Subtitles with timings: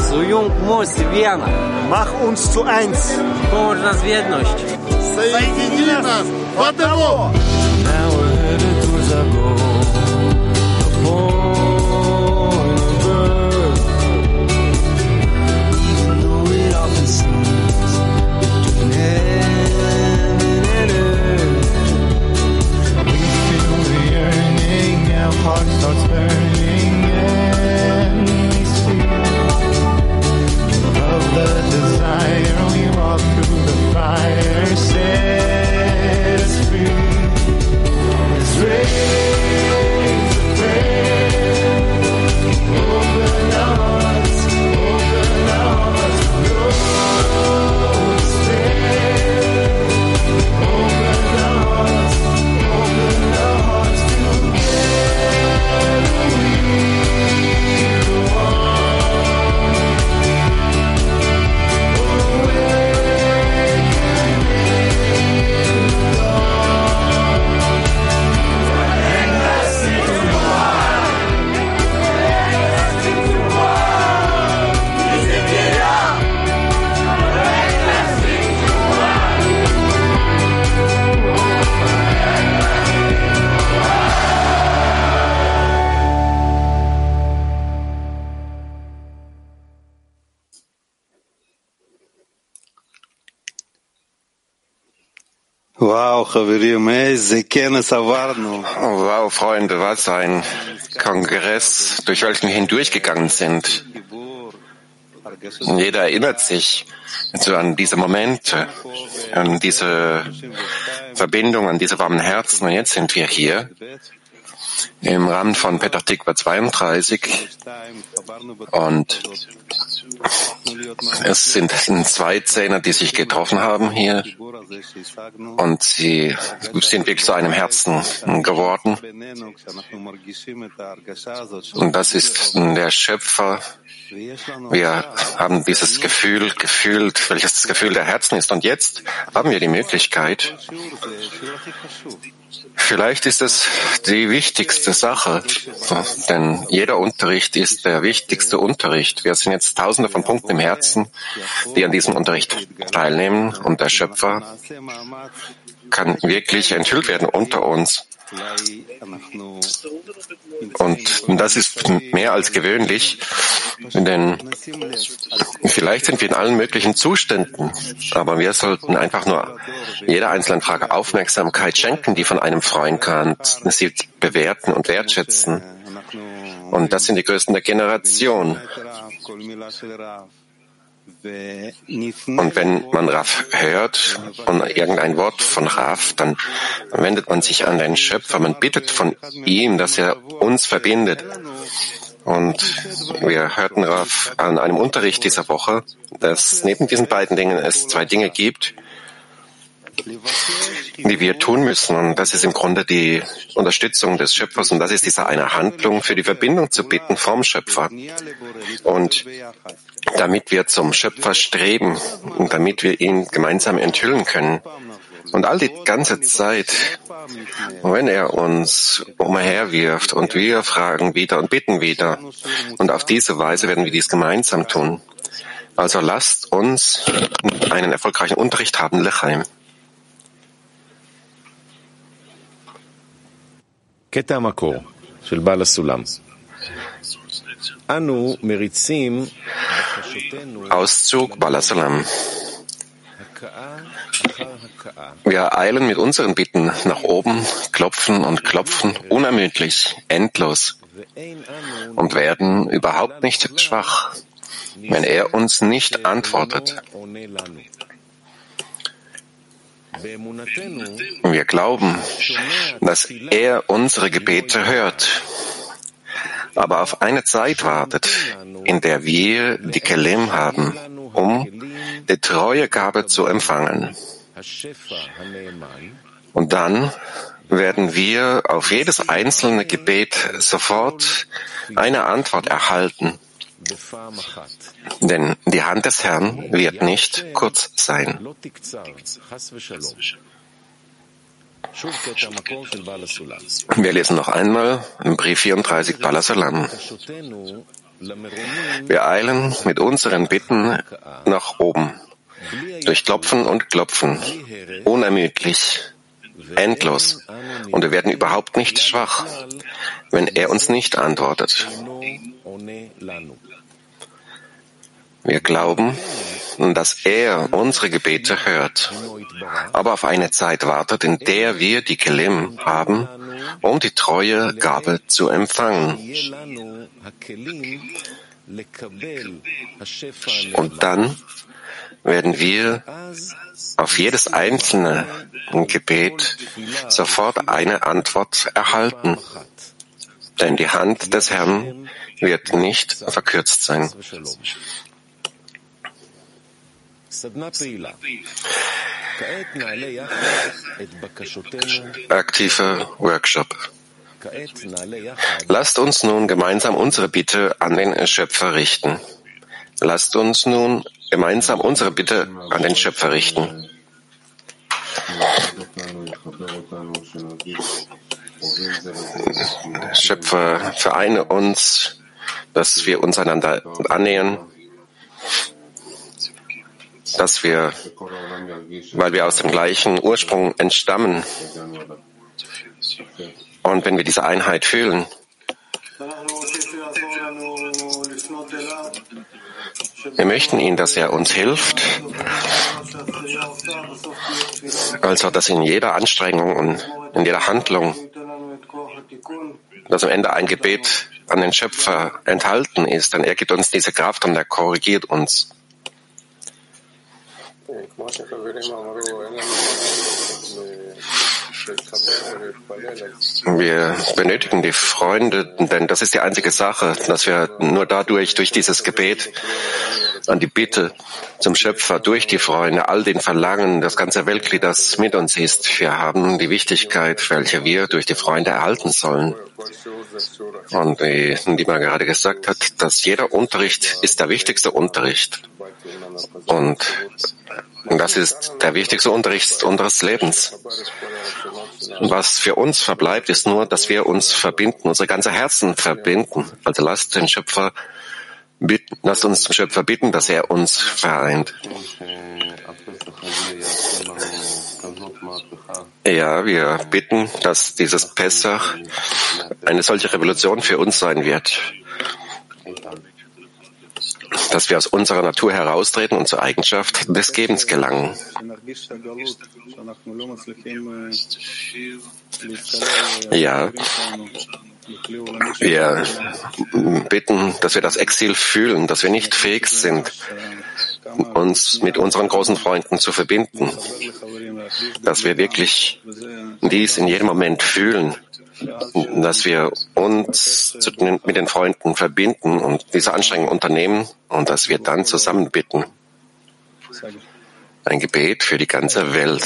[0.00, 1.48] Zujung muss Vienna.
[1.90, 3.12] Mach uns zu eins.
[3.50, 4.54] Połącz nas w jedność.
[5.14, 7.30] Соедини нас в одного.
[7.84, 8.25] Now
[98.82, 100.42] Wow, Freunde, was ein
[100.98, 103.84] Kongress, durch welchen wir hindurchgegangen sind.
[105.60, 106.86] Jeder erinnert sich
[107.32, 108.66] also an diese Momente,
[109.32, 110.24] an diese
[111.14, 112.66] Verbindung, an diese warmen Herzen.
[112.66, 113.70] Und jetzt sind wir hier
[115.00, 117.48] im Rahmen von Petach Tikva 32
[118.70, 119.22] und
[121.24, 121.70] es sind
[122.06, 124.24] zwei Zähne, die sich getroffen haben hier
[125.56, 126.36] und sie
[126.80, 128.02] sind wirklich zu einem Herzen
[128.42, 128.96] geworden.
[131.74, 133.60] Und das ist der Schöpfer.
[134.70, 135.04] Wir
[135.36, 138.52] haben dieses Gefühl gefühlt, welches das Gefühl der Herzen ist.
[138.52, 139.02] Und jetzt
[139.34, 140.56] haben wir die Möglichkeit,
[142.74, 143.66] Vielleicht ist es
[144.06, 145.42] die wichtigste Sache,
[146.28, 149.24] denn jeder Unterricht ist der wichtigste Unterricht.
[149.24, 151.08] Wir sind jetzt tausende von Punkten im Herzen,
[151.74, 152.56] die an diesem Unterricht
[152.92, 154.56] teilnehmen und der Schöpfer
[155.90, 158.06] kann wirklich enthüllt werden unter uns.
[160.78, 163.18] Und das ist mehr als gewöhnlich,
[163.94, 164.38] denn
[165.64, 167.70] vielleicht sind wir in allen möglichen Zuständen,
[168.12, 169.58] aber wir sollten einfach nur
[170.06, 175.62] jeder einzelnen Frage Aufmerksamkeit schenken, die von einem freuen kann, sie bewerten und wertschätzen.
[176.70, 178.60] Und das sind die Größten der Generation.
[181.22, 186.36] Und wenn man Raf hört und irgendein Wort von Raf, dann
[186.92, 188.38] wendet man sich an den Schöpfer.
[188.38, 189.14] Man bittet von
[189.44, 191.24] ihm, dass er uns verbindet.
[192.24, 192.60] Und
[193.20, 195.84] wir hörten Raf an einem Unterricht dieser Woche,
[196.18, 198.74] dass neben diesen beiden Dingen es zwei Dinge gibt,
[200.04, 201.96] die wir tun müssen.
[201.96, 203.22] Und das ist im Grunde die
[203.54, 204.70] Unterstützung des Schöpfers.
[204.70, 207.90] Und das ist diese eine Handlung für die Verbindung zu bitten vom Schöpfer.
[208.84, 209.24] Und
[210.16, 211.98] damit wir zum Schöpfer streben
[212.36, 214.60] und damit wir ihn gemeinsam enthüllen können.
[215.32, 216.98] Und all die ganze Zeit,
[217.82, 222.18] wenn er uns umher wirft und wir fragen wieder und bitten wieder.
[222.78, 225.00] Und auf diese Weise werden wir dies gemeinsam tun.
[225.74, 227.04] Also lasst uns
[227.70, 229.42] einen erfolgreichen Unterricht haben, Lechaim.
[234.15, 234.75] קטע המקור
[235.23, 236.03] של בעל הסולם.
[237.89, 239.25] אנו מריצים
[239.97, 242.03] בקשותינו Auszug Balasalam.
[243.19, 243.77] הכאה
[244.25, 245.11] אחר הכאה.
[245.25, 252.13] Wir eilen mit unseren Bitten nach oben, klopfen und klopfen unermüdlich, endlos ואין אנו und
[252.13, 254.15] werden überhaupt nicht schwach,
[254.75, 256.81] wenn er uns nicht antwortet.
[260.02, 261.98] Wir glauben,
[262.80, 265.22] dass er unsere Gebete hört,
[266.54, 268.08] aber auf eine Zeit wartet,
[268.64, 270.76] in der wir die Kelim haben,
[271.12, 271.46] um
[272.08, 273.96] die treue Gabe zu empfangen.
[276.32, 276.92] Und dann
[277.48, 281.26] werden wir auf jedes einzelne Gebet sofort
[281.74, 283.18] eine Antwort erhalten,
[285.00, 288.18] denn die Hand des Herrn wird nicht kurz sein.
[293.76, 296.68] Wir lesen noch einmal im Brief 34 Balasalam.
[298.00, 300.78] Wir eilen mit unseren Bitten
[301.24, 301.98] nach oben,
[302.84, 304.18] durch Klopfen und Klopfen,
[304.84, 305.80] unermüdlich,
[306.54, 307.22] endlos,
[307.70, 309.26] und wir werden überhaupt nicht schwach,
[310.10, 311.66] wenn er uns nicht antwortet.
[315.26, 315.98] Wir glauben,
[316.74, 318.92] dass er unsere Gebete hört,
[319.72, 323.08] aber auf eine Zeit wartet, in der wir die Kelim haben,
[323.60, 325.98] um die treue Gabe zu empfangen.
[330.54, 331.16] Und dann
[332.04, 332.84] werden wir
[333.76, 335.06] auf jedes einzelne
[335.66, 336.36] Gebet
[336.88, 339.18] sofort eine Antwort erhalten.
[340.40, 341.88] Denn die Hand des Herrn
[342.20, 343.90] wird nicht verkürzt sein.
[352.10, 353.46] Aktiver Workshop.
[355.48, 359.00] Lasst uns nun gemeinsam unsere Bitte an den Schöpfer richten.
[359.80, 363.70] Lasst uns nun gemeinsam unsere Bitte an den Schöpfer richten.
[369.94, 371.98] Schöpfer, vereine uns,
[372.52, 374.38] dass wir uns einander annähern,
[377.18, 377.72] dass wir,
[378.92, 381.22] weil wir aus dem gleichen Ursprung entstammen,
[383.62, 385.06] und wenn wir diese Einheit fühlen,
[390.14, 391.82] wir möchten ihn, dass er uns hilft,
[395.02, 397.94] also dass in jeder Anstrengung und in jeder Handlung,
[399.88, 403.92] dass am Ende ein Gebet an den Schöpfer enthalten ist, denn er gibt uns diese
[403.92, 405.55] Kraft und er korrigiert uns.
[413.56, 418.52] Wir benötigen die Freunde, denn das ist die einzige Sache, dass wir nur dadurch, durch
[418.52, 419.32] dieses Gebet
[420.28, 420.92] an die Bitte
[421.38, 425.80] zum Schöpfer, durch die Freunde, all den Verlangen, das ganze Weltglied, das mit uns ist,
[425.80, 429.34] wir haben die Wichtigkeit, welche wir durch die Freunde erhalten sollen.
[430.70, 435.42] Und wie Dima gerade gesagt hat, dass jeder Unterricht ist der wichtigste Unterricht.
[436.46, 436.78] Und
[437.88, 440.58] das ist der wichtigste Unterricht unseres Lebens.
[442.00, 446.50] Was für uns verbleibt, ist nur, dass wir uns verbinden, unsere ganze Herzen verbinden.
[446.64, 447.72] Also lasst den Schöpfer
[448.58, 451.54] bitten, lasst uns den Schöpfer bitten, dass er uns vereint.
[456.06, 458.76] Ja, wir bitten, dass dieses Pessach
[459.64, 461.60] eine solche Revolution für uns sein wird
[464.50, 468.14] dass wir aus unserer Natur heraustreten und zur Eigenschaft des Gebens gelangen.
[473.30, 473.72] Ja,
[475.58, 476.04] wir
[477.08, 480.12] bitten, dass wir das Exil fühlen, dass wir nicht fähig sind,
[481.34, 483.70] uns mit unseren großen Freunden zu verbinden,
[485.02, 486.00] dass wir wirklich
[486.62, 488.14] dies in jedem Moment fühlen,
[489.16, 490.76] dass wir uns
[491.24, 495.84] mit den Freunden verbinden und diese Anstrengungen unternehmen und dass wir dann zusammen bitten.
[497.84, 499.44] Ein Gebet für die ganze Welt.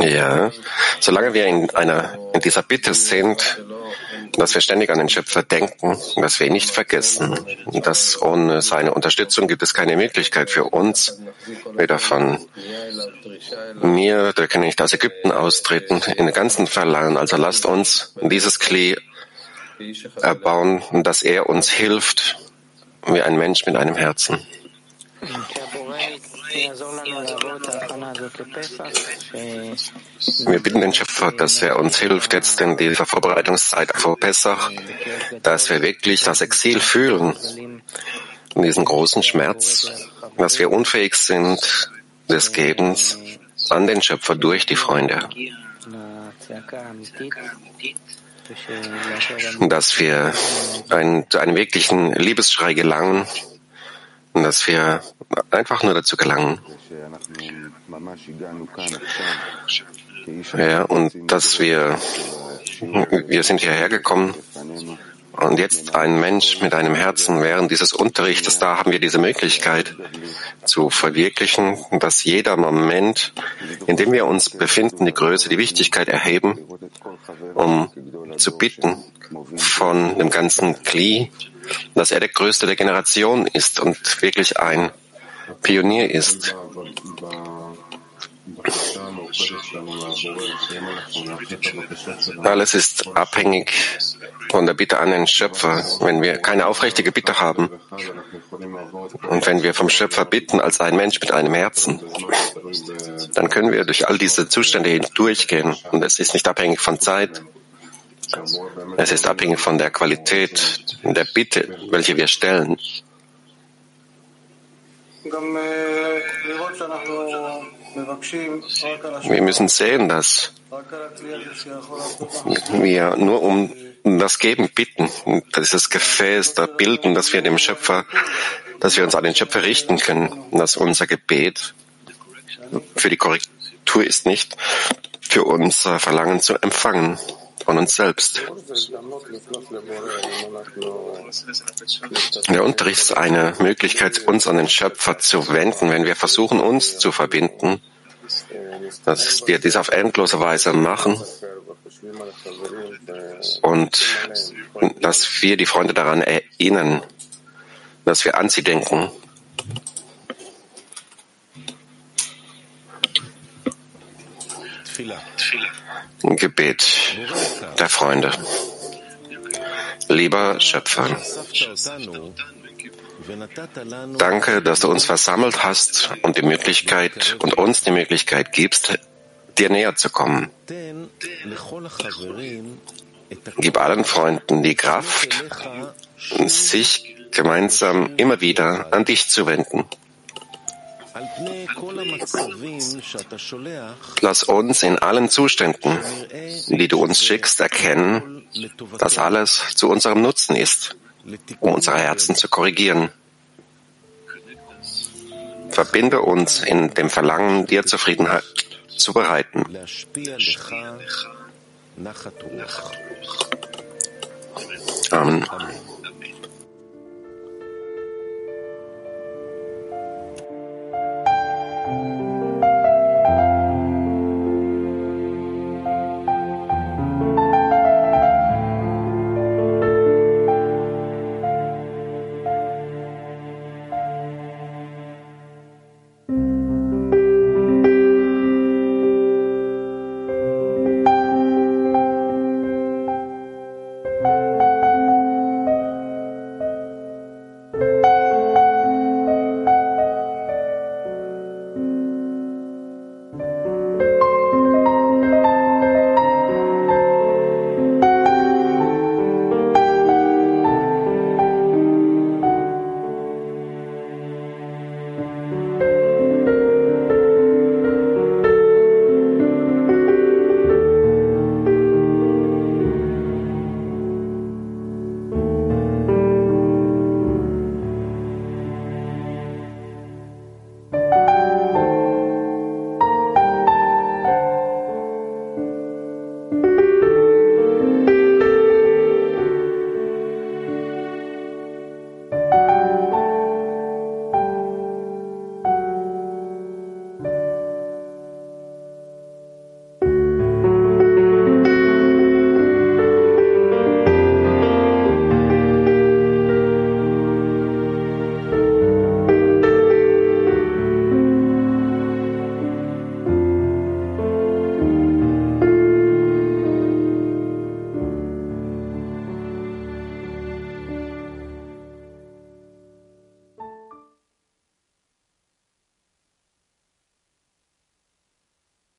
[0.00, 0.50] Ja,
[1.00, 3.58] solange wir in einer, in dieser Bitte sind,
[4.36, 7.38] dass wir ständig an den Schöpfer denken, dass wir ihn nicht vergessen,
[7.82, 11.20] dass ohne seine Unterstützung gibt es keine Möglichkeit für uns,
[11.74, 12.38] weder von
[13.82, 17.16] mir, der kann nicht aus Ägypten austreten, in den ganzen Verlangen.
[17.16, 18.96] Also lasst uns dieses Klee
[20.22, 22.38] erbauen, dass er uns hilft,
[23.06, 24.46] wie ein Mensch mit einem Herzen.
[30.46, 34.70] Wir bitten den Schöpfer, dass er uns hilft jetzt in dieser Vorbereitungszeit vor Pessach,
[35.42, 37.82] dass wir wirklich das Exil fühlen,
[38.54, 39.90] diesen großen Schmerz,
[40.36, 41.90] dass wir unfähig sind
[42.28, 43.18] des Gebens
[43.70, 45.28] an den Schöpfer durch die Freunde.
[49.60, 50.32] Dass wir
[51.28, 53.26] zu einem wirklichen Liebesschrei gelangen,
[54.42, 55.02] dass wir
[55.50, 56.60] einfach nur dazu gelangen.
[60.56, 61.98] Ja, und dass wir,
[62.80, 64.34] wir sind hierher gekommen
[65.40, 69.94] und jetzt ein Mensch mit einem Herzen während dieses Unterrichtes, da haben wir diese Möglichkeit
[70.64, 73.32] zu verwirklichen, dass jeder Moment,
[73.86, 76.58] in dem wir uns befinden, die Größe, die Wichtigkeit erheben,
[77.54, 77.90] um
[78.36, 78.96] zu bitten
[79.56, 81.30] von dem ganzen Kli,
[81.94, 84.90] dass er der Größte der Generation ist und wirklich ein
[85.62, 86.54] Pionier ist.
[92.42, 93.72] Alles ist abhängig
[94.50, 97.68] von der Bitte an den Schöpfer, wenn wir keine aufrichtige Bitte haben
[99.28, 102.00] und wenn wir vom Schöpfer bitten als ein Mensch mit einem Herzen,
[103.34, 105.76] dann können wir durch all diese Zustände hindurchgehen.
[105.92, 107.42] Und es ist nicht abhängig von Zeit,
[108.96, 112.76] es ist abhängig von der Qualität der Bitte, welche wir stellen.
[119.22, 120.52] Wir müssen sehen, dass
[122.72, 123.72] wir nur um
[124.04, 125.10] das Geben bitten,
[125.56, 128.04] dieses Gefäß da bilden, dass wir dem Schöpfer,
[128.80, 131.74] dass wir uns an den Schöpfer richten können, dass unser Gebet
[132.94, 134.56] für die Korrektur ist nicht
[135.20, 137.18] für unser Verlangen zu empfangen
[137.68, 138.40] von uns selbst.
[142.48, 146.98] Der Unterricht ist eine Möglichkeit, uns an den Schöpfer zu wenden, wenn wir versuchen, uns
[146.98, 147.82] zu verbinden,
[149.04, 151.22] dass wir dies auf endlose Weise machen
[153.60, 154.00] und
[155.02, 157.02] dass wir die Freunde daran erinnern,
[158.06, 159.10] dass wir an sie denken.
[166.22, 167.16] Gebet
[167.78, 168.32] der Freunde.
[170.08, 171.20] Lieber Schöpfer,
[174.18, 178.98] danke, dass du uns versammelt hast und die Möglichkeit und uns die Möglichkeit gibst,
[179.58, 180.50] dir näher zu kommen.
[183.58, 185.44] Gib allen Freunden die Kraft,
[186.46, 189.84] sich gemeinsam immer wieder an dich zu wenden.
[194.20, 195.98] Lass uns in allen Zuständen,
[196.68, 198.48] die du uns schickst, erkennen,
[198.98, 200.96] dass alles zu unserem Nutzen ist,
[201.60, 203.10] um unsere Herzen zu korrigieren.
[205.70, 208.44] Verbinde uns in dem Verlangen, dir Zufriedenheit
[208.96, 209.64] zu bereiten.
[215.10, 215.46] Amen.